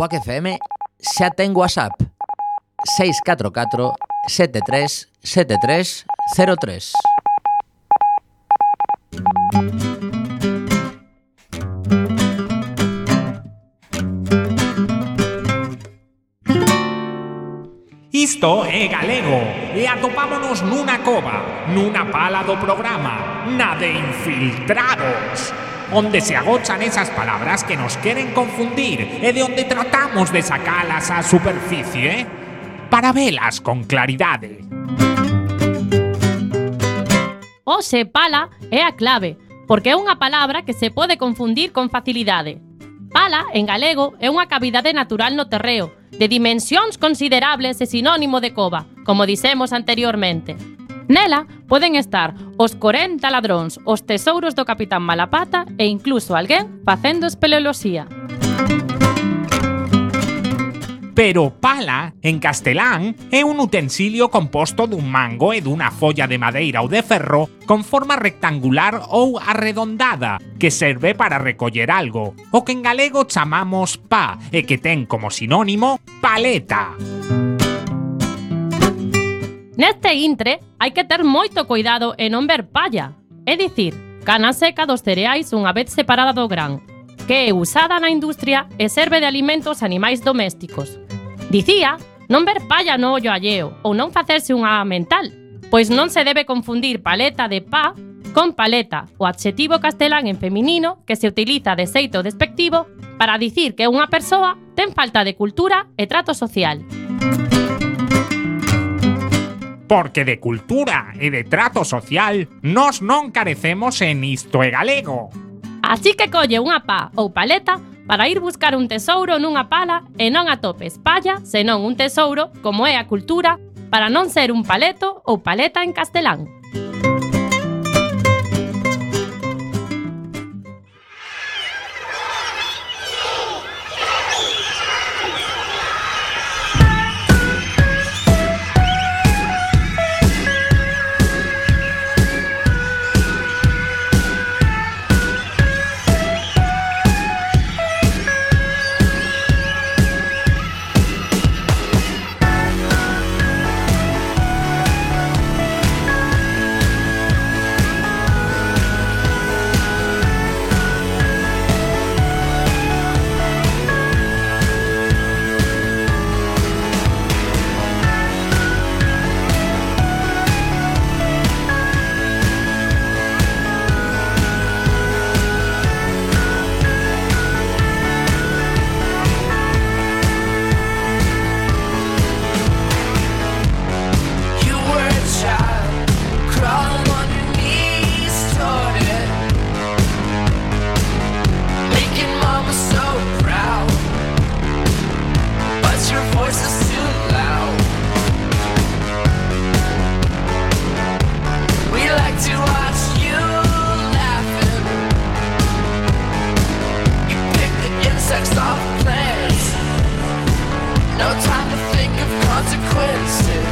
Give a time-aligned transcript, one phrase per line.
[0.00, 0.56] Quack FM
[0.96, 1.92] xa ten WhatsApp
[2.96, 3.92] 644
[4.32, 6.08] 73 73
[6.56, 6.92] 03
[18.10, 19.44] Isto é galego
[19.76, 27.10] e atopámonos nunha cova, nunha pala do programa, na de infiltrados onde se agochan esas
[27.10, 32.26] palabras que nos queren confundir e de onde tratamos de sacalas á superficie ¿eh?
[32.90, 34.62] para velas con claridade.
[34.62, 34.64] ¿eh?
[37.64, 41.90] O oh, sepala é a clave, porque é unha palabra que se pode confundir con
[41.90, 42.58] facilidade.
[43.10, 48.54] Pala, en galego, é unha cavidade natural no terreo, de dimensións considerables e sinónimo de
[48.54, 50.54] cova, como dixemos anteriormente.
[51.10, 57.26] Nela poden estar os 40 ladróns, os tesouros do Capitán Malapata e incluso alguén facendo
[57.26, 58.06] espeleoloxía.
[61.10, 66.78] Pero pala, en castelán, é un utensilio composto dun mango e dunha folla de madeira
[66.78, 72.70] ou de ferro con forma rectangular ou arredondada, que serve para recoller algo, o que
[72.70, 76.94] en galego chamamos pa e que ten como sinónimo paleta.
[79.80, 83.16] Neste intre, hai que ter moito cuidado e non ver palla,
[83.48, 83.96] é dicir,
[84.28, 86.84] cana seca dos cereais unha vez separada do gran,
[87.24, 91.00] que é usada na industria e serve de alimentos a animais domésticos.
[91.48, 91.96] Dicía
[92.28, 95.32] non ver palla no ollo alleo ou non facerse unha mental,
[95.72, 97.96] pois non se debe confundir paleta de pa
[98.36, 102.84] con paleta, o adxetivo castelán en feminino que se utiliza de xeito despectivo
[103.16, 106.84] para dicir que unha persoa ten falta de cultura e trato social
[109.90, 115.34] porque de cultura e de trato social nos non carecemos en isto e galego.
[115.82, 120.30] Así que colle unha pá ou paleta para ir buscar un tesouro nunha pala e
[120.30, 123.58] non atopes palla, senón un tesouro, como é a cultura,
[123.90, 126.46] para non ser un paleto ou paleta en castelán.
[212.62, 213.69] consequences.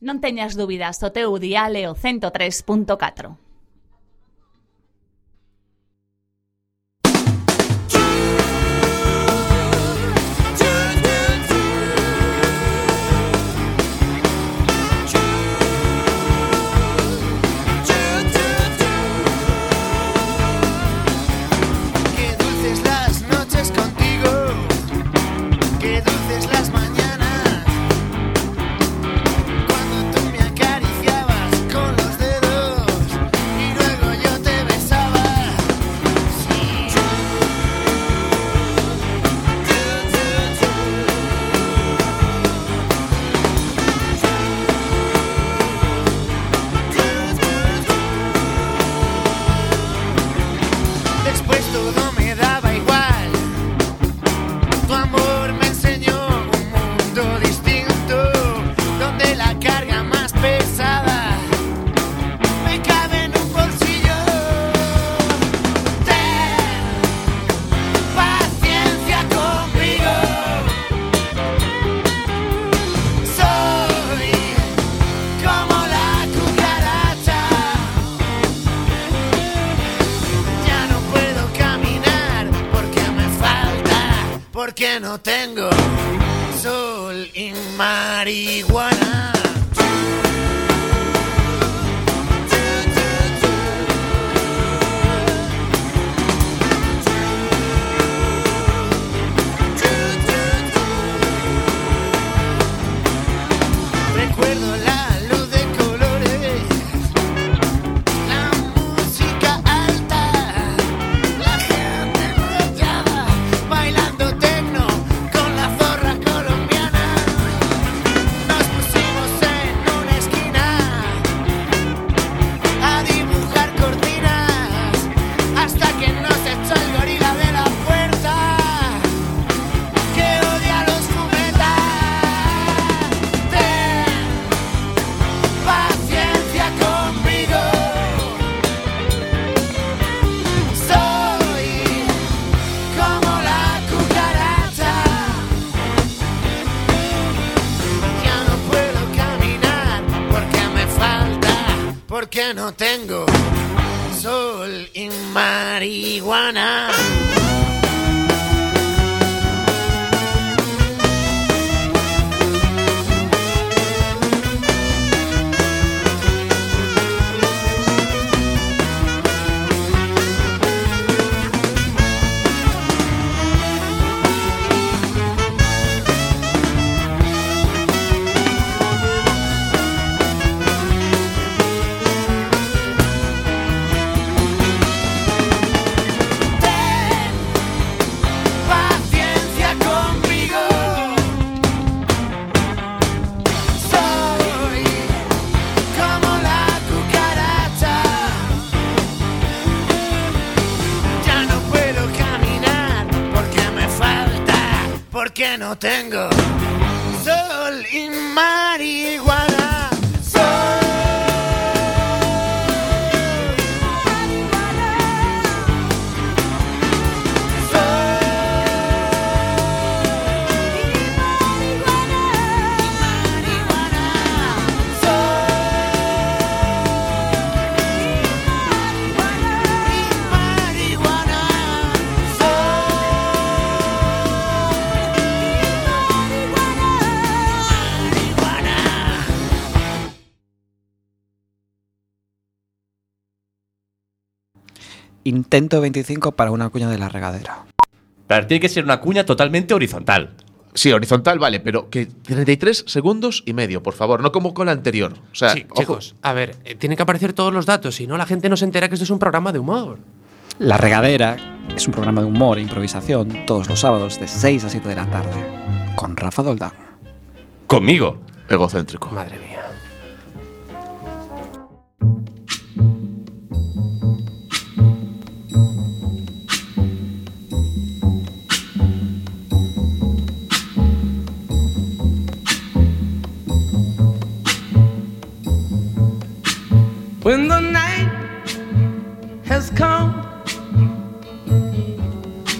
[0.00, 3.49] Non teñas dúbidas, o teu dial é o 103.4.
[85.10, 85.49] no tengo.
[207.90, 208.59] Sol y
[245.52, 247.64] Intento 25 para una cuña de la regadera.
[248.28, 250.30] Pero tiene que ser una cuña totalmente horizontal.
[250.74, 254.72] Sí, horizontal, vale, pero que 33 segundos y medio, por favor, no como con la
[254.72, 255.12] anterior.
[255.12, 255.80] O sea, Sí, ojo.
[255.80, 258.56] chicos, a ver, eh, tienen que aparecer todos los datos, si no la gente no
[258.56, 259.98] se entera que esto es un programa de humor.
[260.60, 261.36] La regadera
[261.74, 264.94] es un programa de humor e improvisación todos los sábados de 6 a 7 de
[264.94, 265.44] la tarde.
[265.96, 266.70] Con Rafa Doldán.
[267.66, 268.20] Conmigo.
[268.48, 269.10] Egocéntrico.
[269.10, 269.49] Madre mía.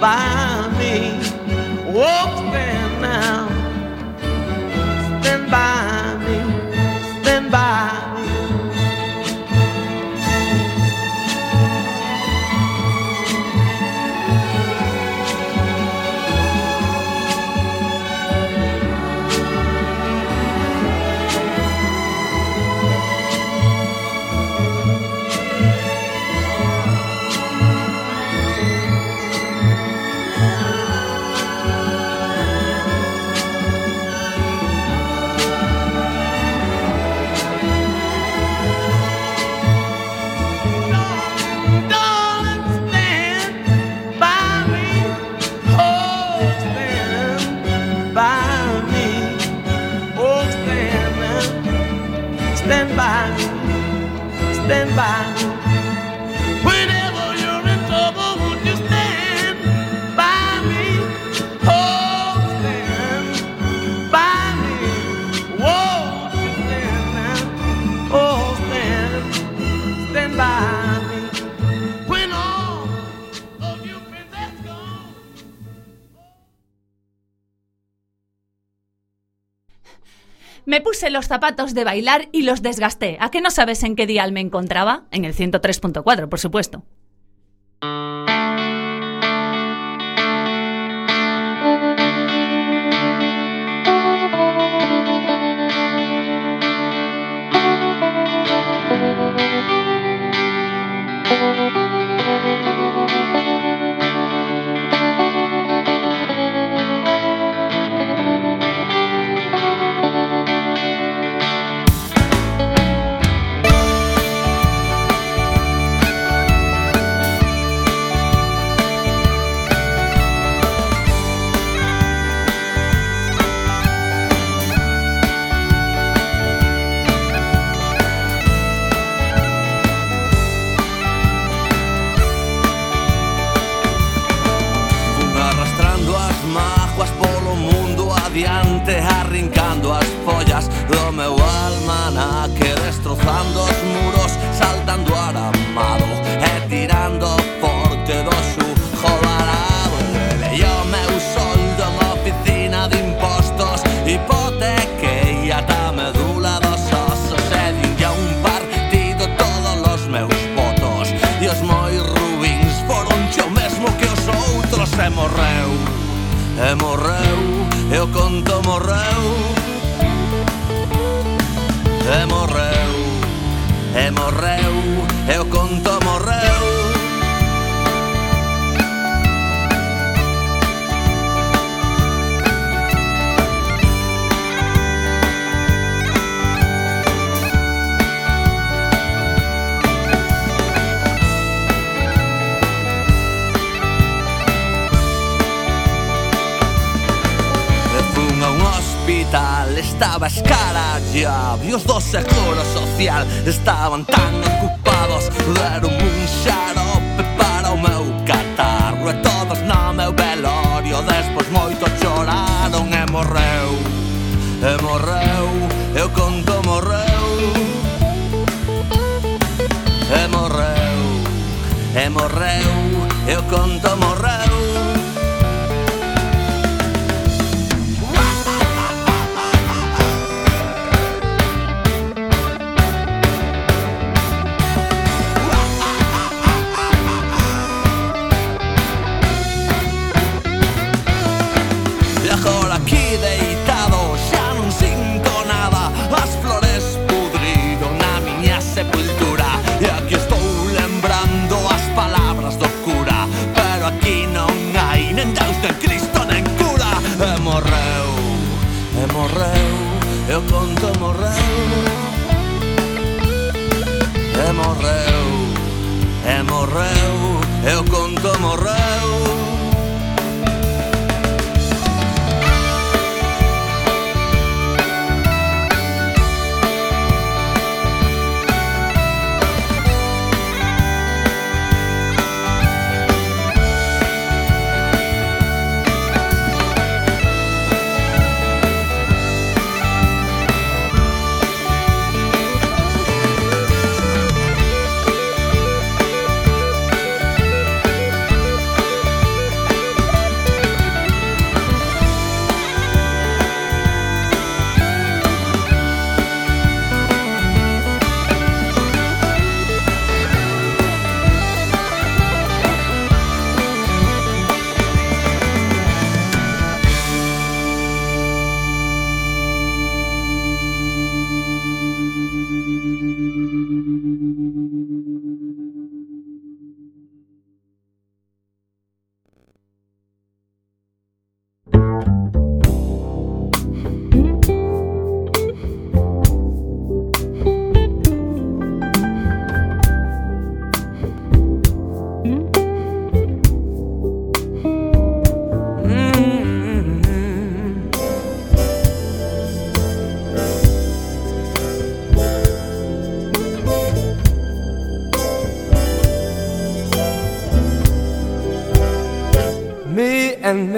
[0.00, 1.12] by me.
[1.94, 2.39] Oh,
[48.20, 49.08] by me.
[50.24, 51.16] Oh, stand,
[52.60, 53.46] stand by me,
[54.60, 55.69] stand by me.
[80.70, 83.16] Me puse los zapatos de bailar y los desgasté.
[83.18, 85.02] ¿A qué no sabes en qué dial me encontraba?
[85.10, 86.84] En el 103.4, por supuesto.
[201.70, 205.30] socios do Seguro Social Estaban tan ocupados.
[205.54, 211.02] Deron un xarope para o meu catarro E todos no meu velorio.
[211.02, 213.70] Despois moito choraron e morreu
[214.62, 215.39] E morreu.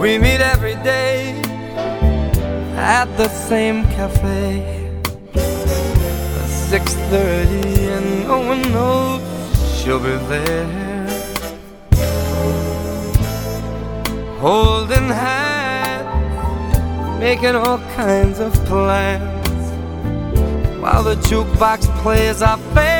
[0.00, 1.38] We meet every day
[2.74, 4.88] at the same cafe.
[6.70, 9.20] 6:30 and no one knows
[9.76, 11.06] she'll be there.
[14.40, 16.08] Holding hands,
[17.20, 19.64] making all kinds of plans
[20.80, 22.99] while the jukebox plays our favorite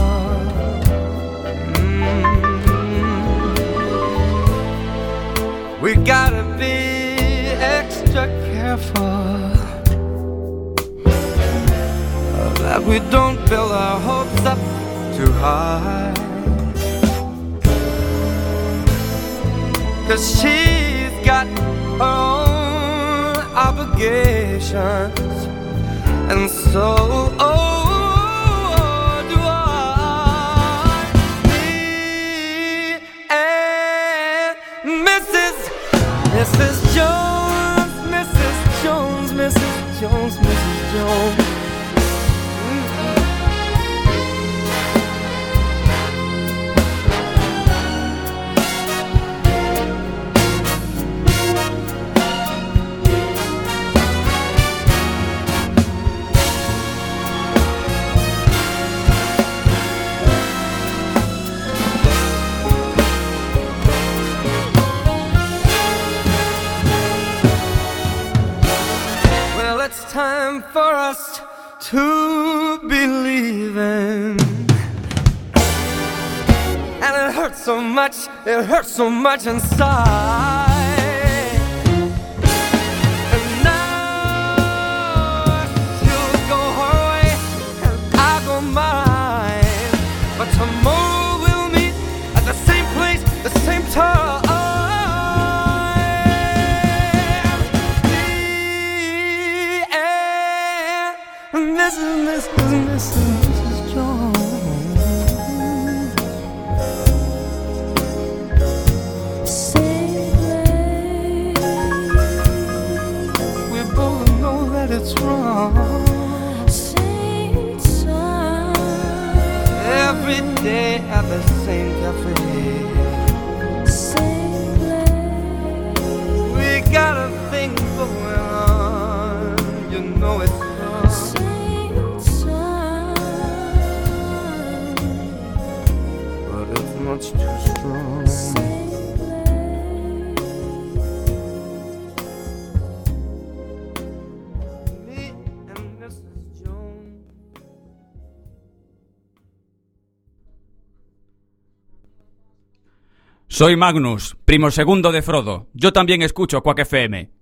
[5.81, 9.01] We gotta be extra careful
[12.59, 14.59] that we don't build our hopes up
[15.17, 16.13] too high.
[20.07, 25.47] Cause she's got her own obligations,
[26.29, 26.95] and so
[27.39, 27.70] oh,
[40.37, 40.93] Mrs.
[40.93, 41.50] Jones,
[77.91, 80.50] much, it hurts so much inside.
[153.61, 155.67] Soy Magnus, primo segundo de Frodo.
[155.73, 157.40] Yo también escucho Quack FM.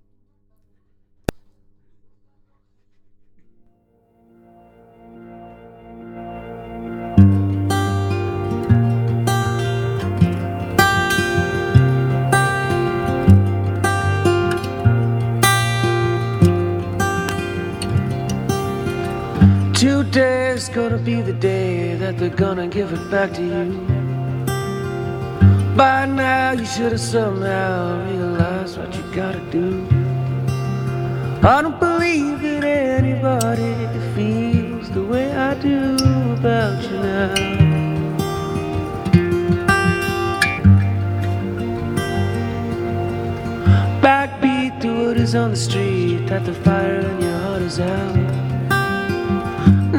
[20.60, 23.64] Today's gonna be the day that they're gonna give it back to you.
[25.74, 29.86] By now, you should have somehow realized what you gotta do.
[31.42, 33.72] I don't believe that anybody
[34.14, 35.96] feels the way I do
[36.34, 37.34] about you now.
[44.02, 48.29] Backbeat to what is on the street, that the fire in your heart is out.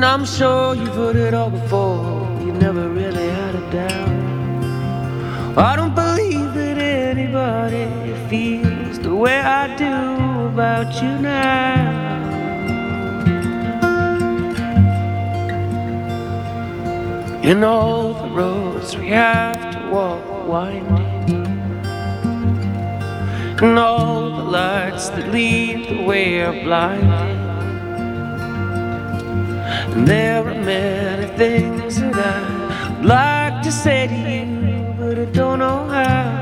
[0.02, 5.56] And I'm sure you've heard it all before, you've never really had a doubt.
[5.56, 7.86] I don't believe that anybody
[8.28, 9.94] feels the way I do
[10.48, 11.92] about you now.
[17.44, 21.46] In all the roads we have to walk winding,
[23.62, 27.41] and all the lights that lead the way are blinding.
[29.94, 34.46] And there are many things that I'd like to say to you,
[35.00, 36.42] but I don't know how.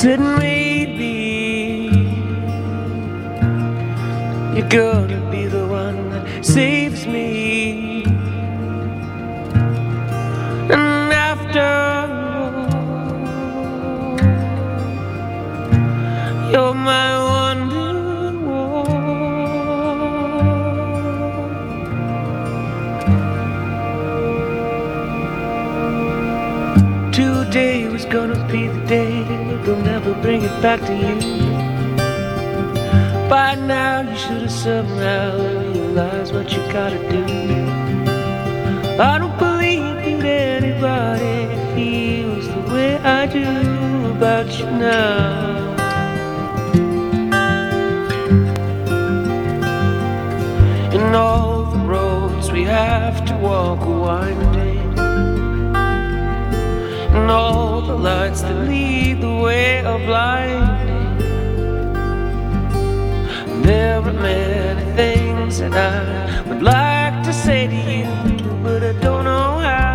[0.00, 1.14] Said maybe
[4.54, 6.89] you're gonna be the one that saves
[28.10, 29.22] gonna be the day
[29.62, 31.14] they'll never bring it back to you.
[33.28, 37.22] By now you should have somehow realized what you gotta do.
[39.00, 43.46] I don't believe that anybody feels the way I do
[44.16, 45.76] about you now.
[50.96, 54.80] And all the roads we have to walk are winding
[57.12, 61.18] and all lights that lead the way are blinding.
[63.62, 68.06] There are many things that I would like to say to you,
[68.62, 69.90] but I don't know how.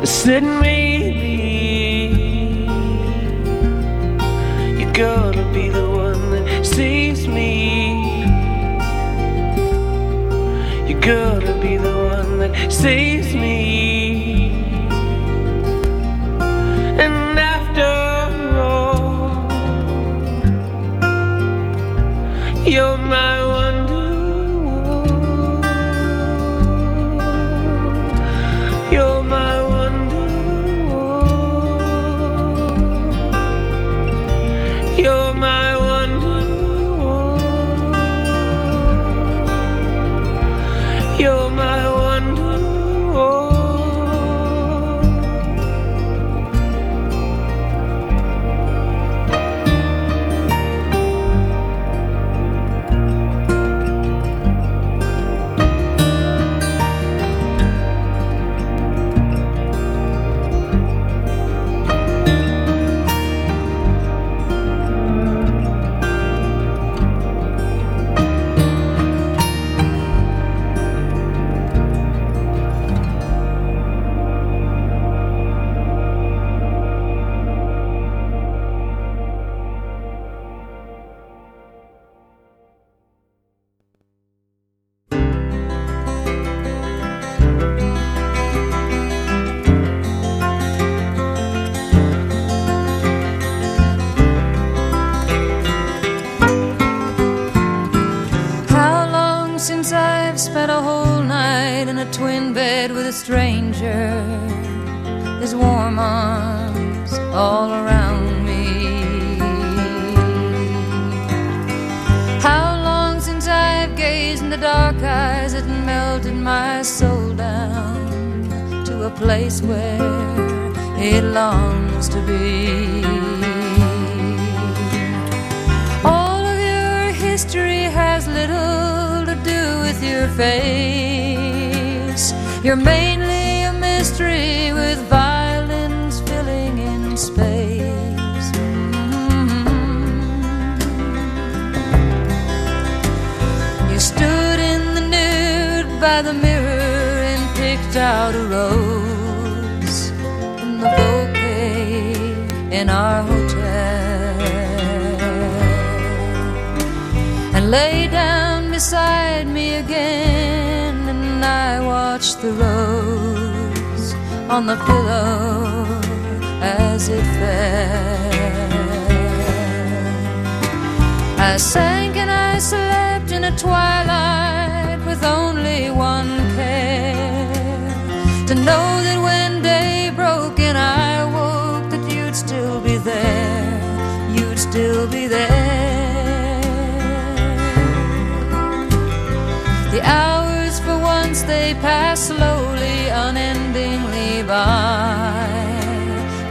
[0.00, 1.36] I said maybe
[4.78, 7.50] you're gonna be the one that saves me.
[10.88, 11.97] You're gonna be the
[12.70, 13.67] saves me.
[130.38, 132.32] Face.
[132.62, 138.46] You're mainly a mystery with violins filling in space.
[138.52, 139.68] Mm-hmm.
[143.90, 149.98] You stood in the nude by the mirror and picked out a rose
[150.62, 152.12] in the bouquet
[152.78, 153.58] in our hotel
[157.56, 160.27] and lay down beside me again
[162.18, 164.14] Watched the rose
[164.50, 165.86] on the pillow
[166.60, 168.72] as it fell.
[171.38, 174.37] I sank and I slept in a twilight
[191.80, 195.48] pass slowly unendingly by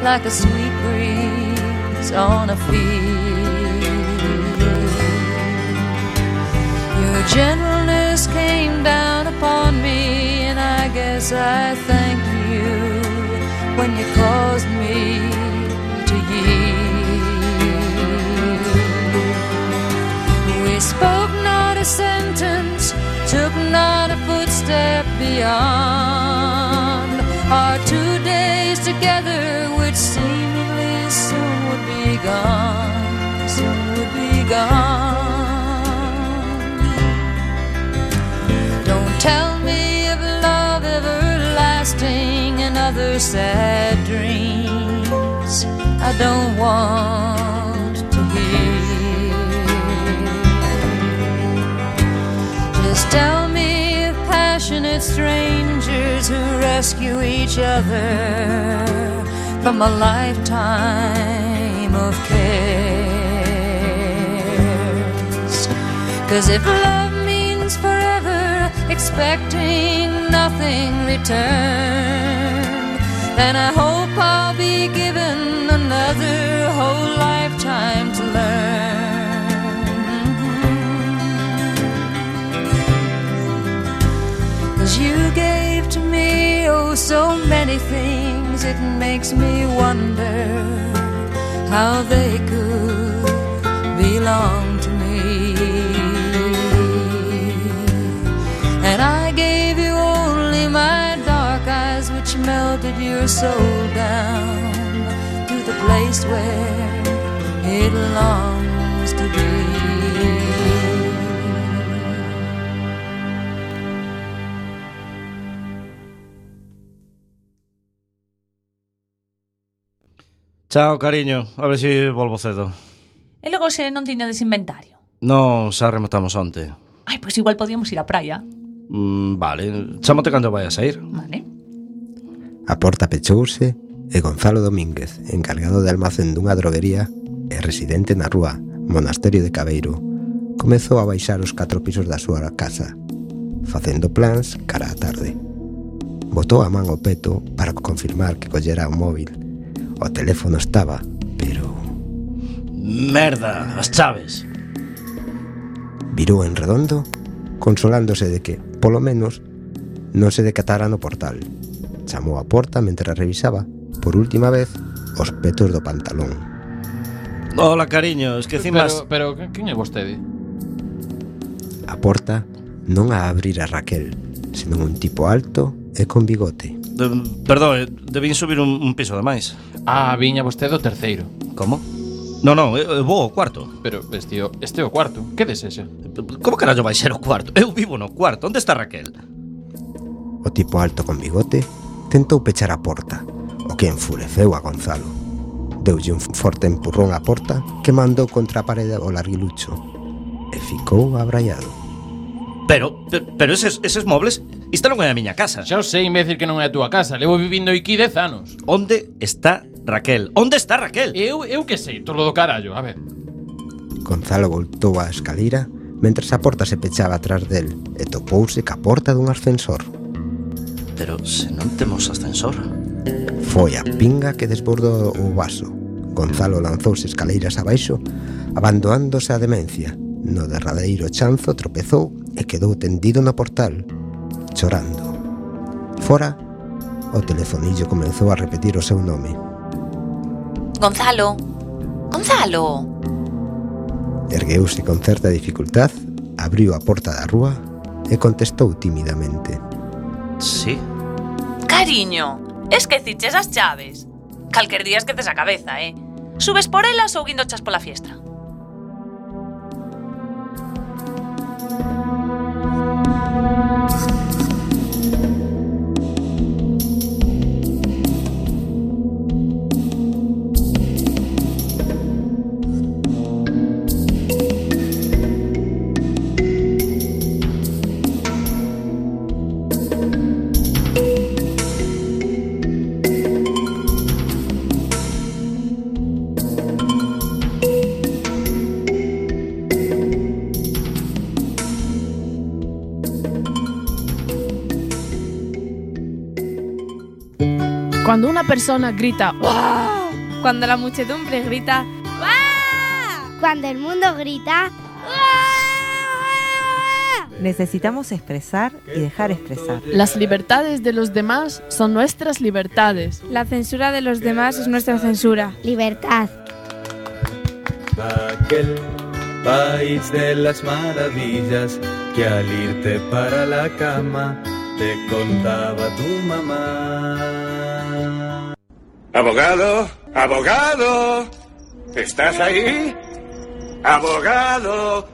[0.03, 3.27] like a sweet breeze on a field
[7.17, 12.69] Your gentleness came down upon me, and I guess I thank you
[13.77, 15.19] when you caused me
[16.09, 16.87] to yield.
[20.65, 22.56] We spoke not a sentence,
[24.67, 26.61] footstep beyond
[27.49, 35.85] our two days together, which seemingly soon would be gone, soon would be gone.
[38.83, 45.65] Don't tell me of love everlasting and other sad dreams.
[46.01, 47.76] I don't want
[54.97, 58.85] passionate strangers who rescue each other
[59.61, 62.37] from a lifetime of cares.
[66.29, 72.97] Cause if love means forever expecting nothing return,
[73.35, 76.46] then I hope I'll be given another
[85.17, 90.37] you gave to me oh so many things, it makes me wonder
[91.73, 93.63] how they could
[94.03, 95.55] belong to me.
[98.89, 104.61] And I gave you only my dark eyes, which melted your soul down
[105.49, 107.03] to the place where
[107.79, 109.66] it longs to be.
[120.77, 121.47] Chao, cariño.
[121.57, 122.71] A ver se si volvo cedo.
[123.41, 125.01] E logo se non tiñades inventario.
[125.25, 126.69] Non, xa rematamos onte.
[127.09, 128.45] Ai, pois igual podíamos ir á praia.
[128.93, 131.01] Mm, vale, chámate cando vayas a ir.
[131.01, 131.41] Vale.
[132.69, 137.09] A porta pechouse e Gonzalo Domínguez, encargado de almacén dunha droguería
[137.49, 139.97] e residente na rúa Monasterio de Cabeiro,
[140.61, 142.93] comezou a baixar os catro pisos da súa casa,
[143.65, 145.33] facendo plans cara á tarde.
[146.29, 149.46] Botou a man ao peto para confirmar que collera o móvil
[149.99, 151.01] O teléfono estaba,
[151.37, 151.73] pero...
[152.73, 154.45] Merda, as chaves.
[156.13, 157.03] Virou en redondo,
[157.59, 159.41] consolándose de que, polo menos,
[160.13, 161.41] non se decatara no portal.
[162.05, 163.65] Chamou a porta mentre revisaba,
[163.99, 164.69] por última vez,
[165.17, 166.37] os petos do pantalón.
[167.57, 168.77] Hola, cariño, esquecín.
[168.77, 170.21] Pero, pero, quen é vostede?
[171.89, 172.45] A porta
[172.85, 174.13] non a abrir a Raquel,
[174.53, 177.05] senón un tipo alto e con bigote de,
[177.45, 179.53] perdón, eh, debín subir un, un piso de máis.
[179.85, 181.29] Ah, viña vostede o terceiro.
[181.53, 181.77] Como?
[182.41, 183.69] No, no, eu vou ao cuarto.
[183.81, 185.33] Pero, vestido, este é o cuarto.
[185.37, 185.85] Que desexa?
[186.41, 187.53] Como carallo vai ser o cuarto?
[187.53, 188.47] Eu vivo no cuarto.
[188.47, 189.13] Onde está Raquel?
[190.43, 191.61] O tipo alto con bigote
[192.09, 193.21] tentou pechar a porta,
[193.69, 195.05] o que enfureceu a Gonzalo.
[195.81, 199.73] Deulle un forte empurrón á porta que mandou contra a parede o larguilucho
[200.53, 201.76] e ficou abraiado.
[202.67, 203.07] Pero,
[203.37, 205.63] pero eses, eses mobles Isto non é a miña casa.
[205.63, 207.15] Xa o sei, imbécil, que non é a túa casa.
[207.15, 208.59] Levo vivindo aquí 10 anos.
[208.67, 210.35] Onde está Raquel?
[210.35, 211.15] Onde está Raquel?
[211.15, 212.99] Eu, eu que sei, todo do carallo, a ver.
[214.03, 219.17] Gonzalo voltou á escalira Mentres a porta se pechaba atrás del E topouse ca porta
[219.17, 219.81] dun ascensor.
[220.93, 222.53] Pero se non temos ascensor?
[223.49, 225.65] Foi a pinga que desbordou o vaso.
[226.13, 227.97] Gonzalo lanzouse escaleiras abaixo
[228.53, 229.97] Abandonándose a demencia.
[230.21, 233.73] No derradeiro chanzo tropezou e quedou tendido na portal,
[234.53, 235.01] chorando.
[236.01, 236.37] Fora,
[237.13, 239.33] o telefonillo comenzou a repetir o seu nome.
[240.79, 241.35] Gonzalo!
[242.13, 242.85] Gonzalo!
[244.29, 245.91] Ergueuse con certa dificultad,
[246.37, 247.57] abriu a porta da rúa
[248.11, 249.57] e contestou tímidamente.
[250.37, 250.77] Sí.
[251.67, 254.05] Cariño, esqueciches as chaves.
[254.51, 255.95] Calquer día esqueces a cabeza, eh?
[256.37, 258.26] Subes por elas ou guindochas pola fiestra.
[298.17, 300.41] Cuando una persona grita ¡Wow!
[300.41, 301.85] Cuando la muchedumbre grita
[303.39, 304.71] Cuando el mundo grita.
[307.39, 309.83] Necesitamos expresar y dejar expresar.
[309.85, 313.21] Las libertades de los demás son nuestras libertades.
[313.29, 315.53] La censura de los demás es nuestra censura.
[315.61, 316.27] Libertad.
[318.41, 318.79] Aquel
[319.43, 321.79] país de las maravillas
[322.15, 324.41] que al irte para la cama
[324.79, 327.76] te contaba tu mamá.
[329.17, 331.27] Abogado, abogado,
[331.95, 332.95] ¿estás ahí?
[333.83, 335.09] Abogado.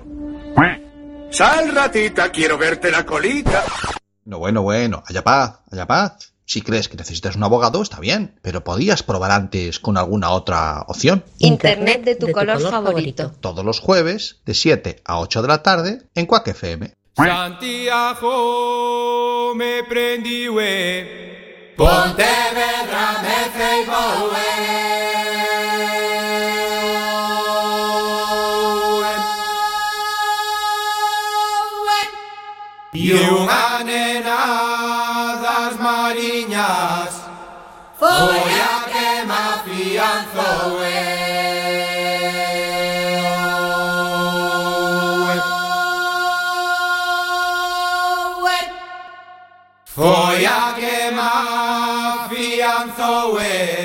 [1.32, 3.64] Sal, ratita, quiero verte la colita.
[4.26, 6.34] No, bueno, bueno, haya paz, haya paz.
[6.44, 10.84] Si crees que necesitas un abogado, está bien, pero podías probar antes con alguna otra
[10.90, 11.24] opción.
[11.40, 13.32] Internet de tu, color, favorito.
[13.40, 16.94] Todos los jueves, de 7 a 8 de la tarde, en Quack FM.
[17.16, 18.34] Santiago
[19.56, 21.23] me prendiue
[21.76, 25.13] Pontevedra mece e volve
[53.24, 53.83] afianzou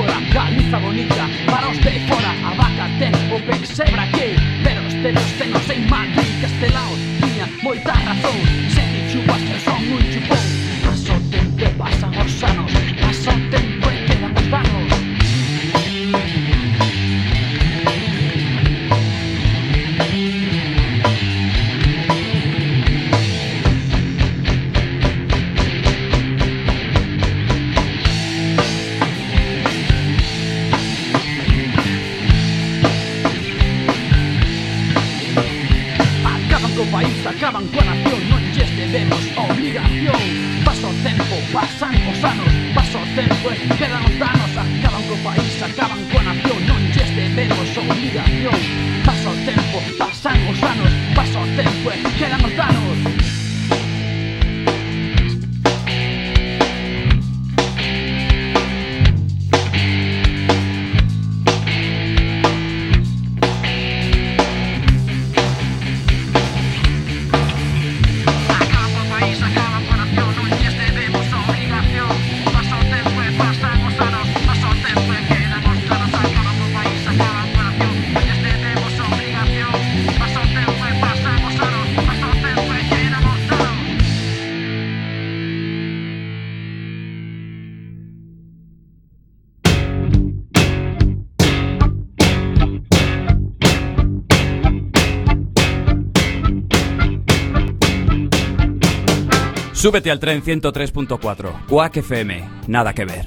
[0.00, 4.94] fuga, Galiza bonita Para os de fora, a vaca ten o pexebra que Pero os
[5.02, 6.89] tenos tenos en Madrid, Castelao
[99.80, 101.64] Súbete al tren 103.4.
[101.66, 102.46] Quack FM.
[102.66, 103.24] Nada que ver.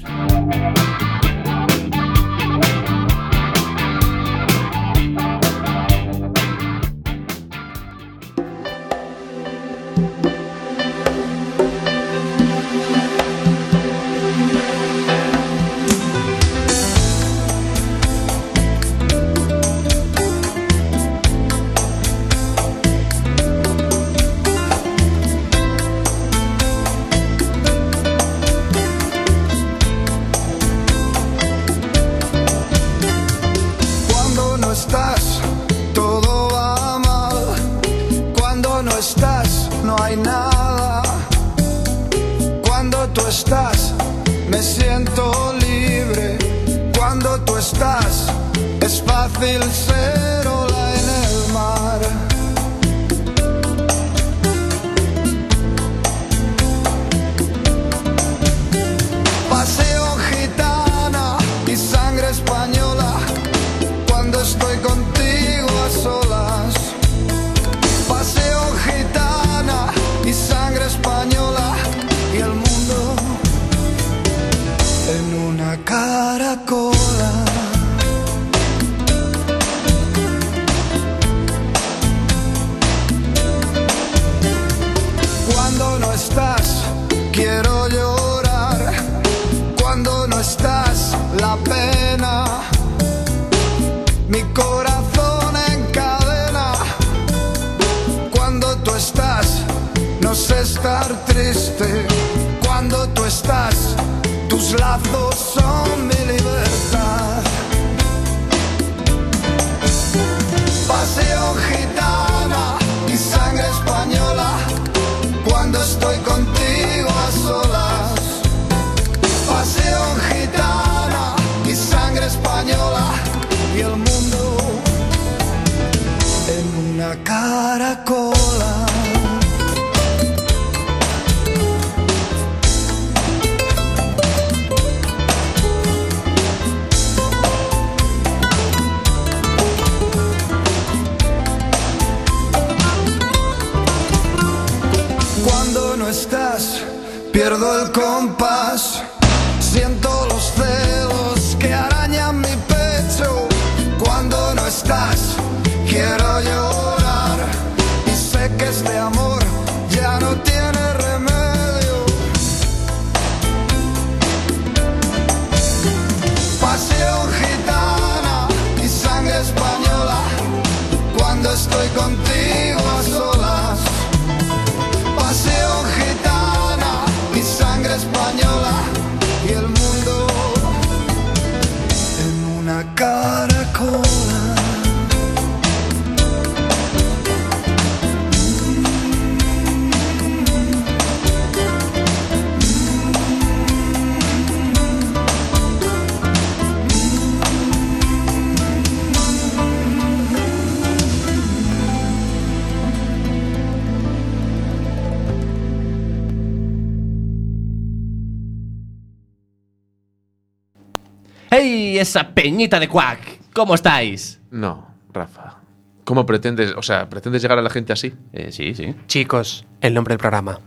[212.04, 213.52] Esa peñita de Quack!
[213.54, 214.40] ¿Cómo estáis?
[214.50, 215.56] No, Rafa.
[216.04, 218.12] ¿Cómo pretendes, o sea, pretendes llegar a la gente así?
[218.34, 218.94] Eh, sí, sí.
[219.06, 220.60] Chicos, el nombre del programa.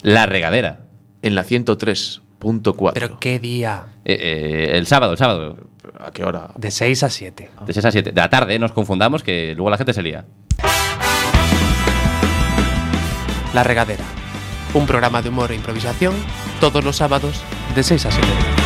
[0.00, 0.80] La regadera.
[1.20, 2.92] En la 103.4.
[2.94, 3.84] ¿Pero qué día?
[4.06, 5.58] Eh, eh, el sábado, el sábado.
[5.98, 6.52] ¿A qué hora?
[6.56, 7.50] De 6 a 7.
[7.66, 8.12] De 6 a 7.
[8.12, 10.24] De la tarde, nos confundamos, que luego la gente se lía.
[13.52, 14.04] La regadera.
[14.74, 16.14] un programa de humor e improvisación
[16.60, 17.42] todos los sábados
[17.74, 18.57] de 6 a 7.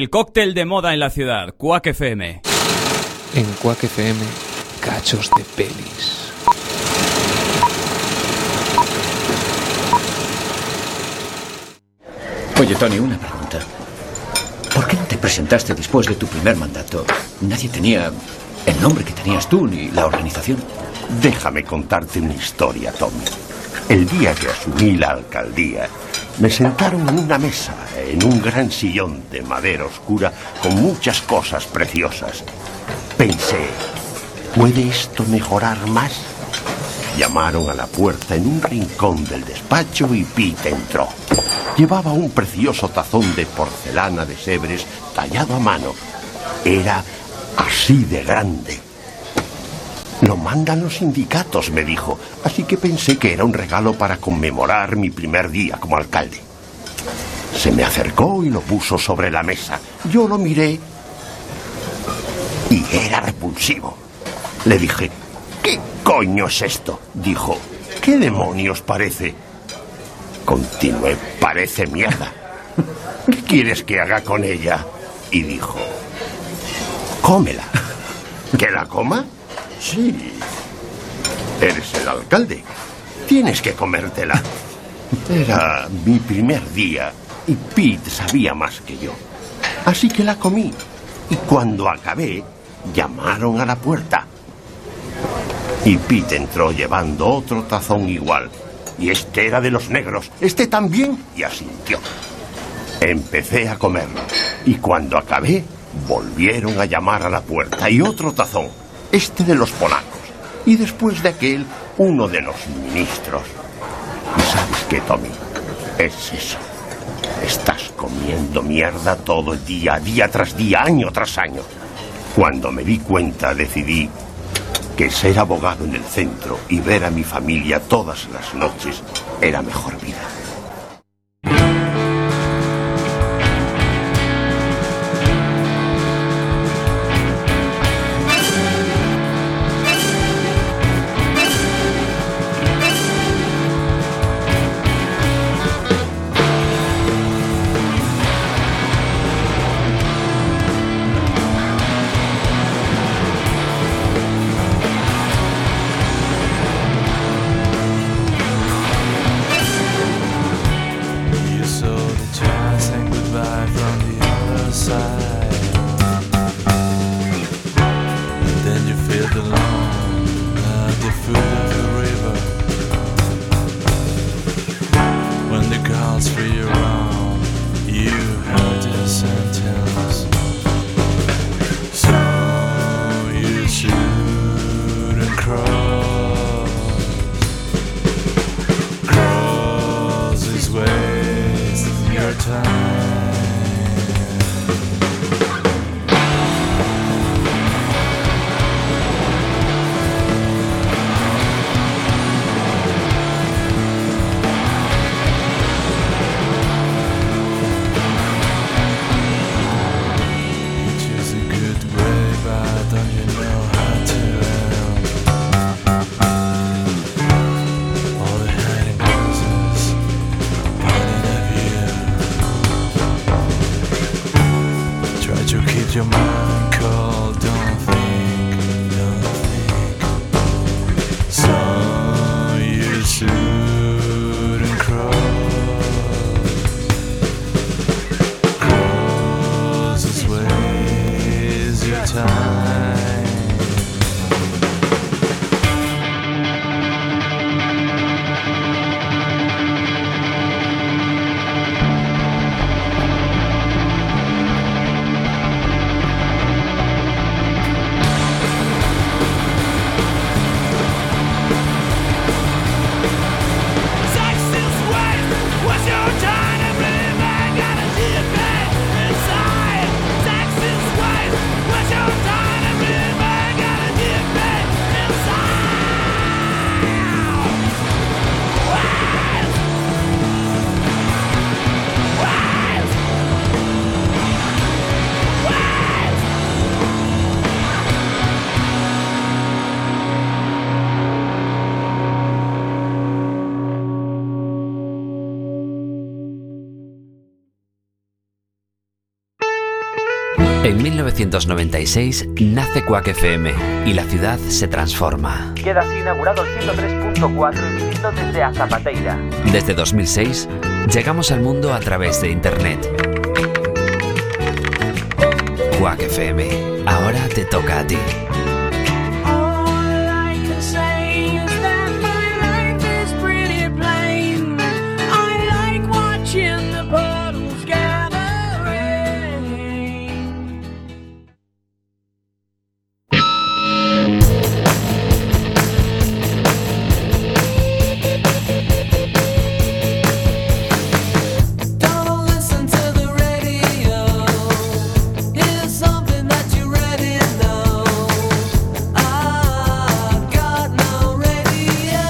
[0.00, 2.40] El cóctel de moda en la ciudad, Quack FM.
[3.34, 4.18] En Quack FM,
[4.80, 6.32] cachos de pelis.
[12.58, 13.58] Oye, Tony, una pregunta.
[14.74, 17.04] ¿Por qué no te presentaste después de tu primer mandato?
[17.42, 18.10] Nadie tenía
[18.64, 20.56] el nombre que tenías tú ni la organización.
[21.20, 23.24] Déjame contarte una historia, Tommy.
[23.90, 25.90] El día que asumí la alcaldía,
[26.40, 30.32] me sentaron en una mesa, en un gran sillón de madera oscura,
[30.62, 32.42] con muchas cosas preciosas.
[33.16, 33.66] Pensé,
[34.56, 36.12] ¿puede esto mejorar más?
[37.18, 41.08] Llamaron a la puerta en un rincón del despacho y Pete entró.
[41.76, 45.94] Llevaba un precioso tazón de porcelana de Sebres tallado a mano.
[46.64, 47.04] Era
[47.58, 48.89] así de grande.
[50.22, 54.96] Lo mandan los sindicatos, me dijo, así que pensé que era un regalo para conmemorar
[54.96, 56.38] mi primer día como alcalde.
[57.56, 59.80] Se me acercó y lo puso sobre la mesa.
[60.10, 60.78] Yo lo miré
[62.70, 63.96] y era repulsivo.
[64.66, 65.10] Le dije,
[65.62, 67.00] ¿qué coño es esto?
[67.14, 67.56] Dijo,
[68.02, 69.34] ¿qué demonios parece?
[70.44, 72.32] Continué, parece mierda.
[73.26, 74.84] ¿Qué quieres que haga con ella?
[75.30, 75.78] Y dijo,
[77.22, 77.64] cómela.
[78.58, 79.24] ¿Que la coma?
[79.80, 80.14] Sí.
[81.60, 82.62] Eres el alcalde.
[83.26, 84.40] Tienes que comértela.
[85.28, 87.12] Era mi primer día
[87.46, 89.12] y Pete sabía más que yo.
[89.84, 90.70] Así que la comí.
[91.30, 92.44] Y cuando acabé,
[92.94, 94.26] llamaron a la puerta.
[95.84, 98.50] Y Pete entró llevando otro tazón igual.
[98.98, 100.30] Y este era de los negros.
[100.40, 101.24] Este también.
[101.34, 101.98] Y asintió.
[103.00, 104.20] Empecé a comerlo.
[104.66, 105.64] Y cuando acabé,
[106.06, 107.88] volvieron a llamar a la puerta.
[107.88, 108.79] Y otro tazón.
[109.12, 110.20] Este de los polacos.
[110.66, 111.66] Y después de aquel,
[111.98, 113.42] uno de los ministros.
[114.36, 115.30] ¿Y sabes qué, Tommy?
[115.98, 116.58] Es eso.
[117.44, 121.62] Estás comiendo mierda todo el día, día tras día, año tras año.
[122.36, 124.08] Cuando me di cuenta, decidí
[124.96, 129.02] que ser abogado en el centro y ver a mi familia todas las noches
[129.40, 130.22] era mejor vida.
[301.12, 303.52] 1996 nace Quack FM
[303.86, 305.52] y la ciudad se transforma.
[305.54, 309.18] Queda así inaugurado el 103.4 emitiendo desde a Zapateira.
[309.52, 310.48] Desde 2006
[310.92, 312.88] llegamos al mundo a través de Internet.
[315.78, 316.48] Quack FM,
[316.86, 317.98] ahora te toca a ti.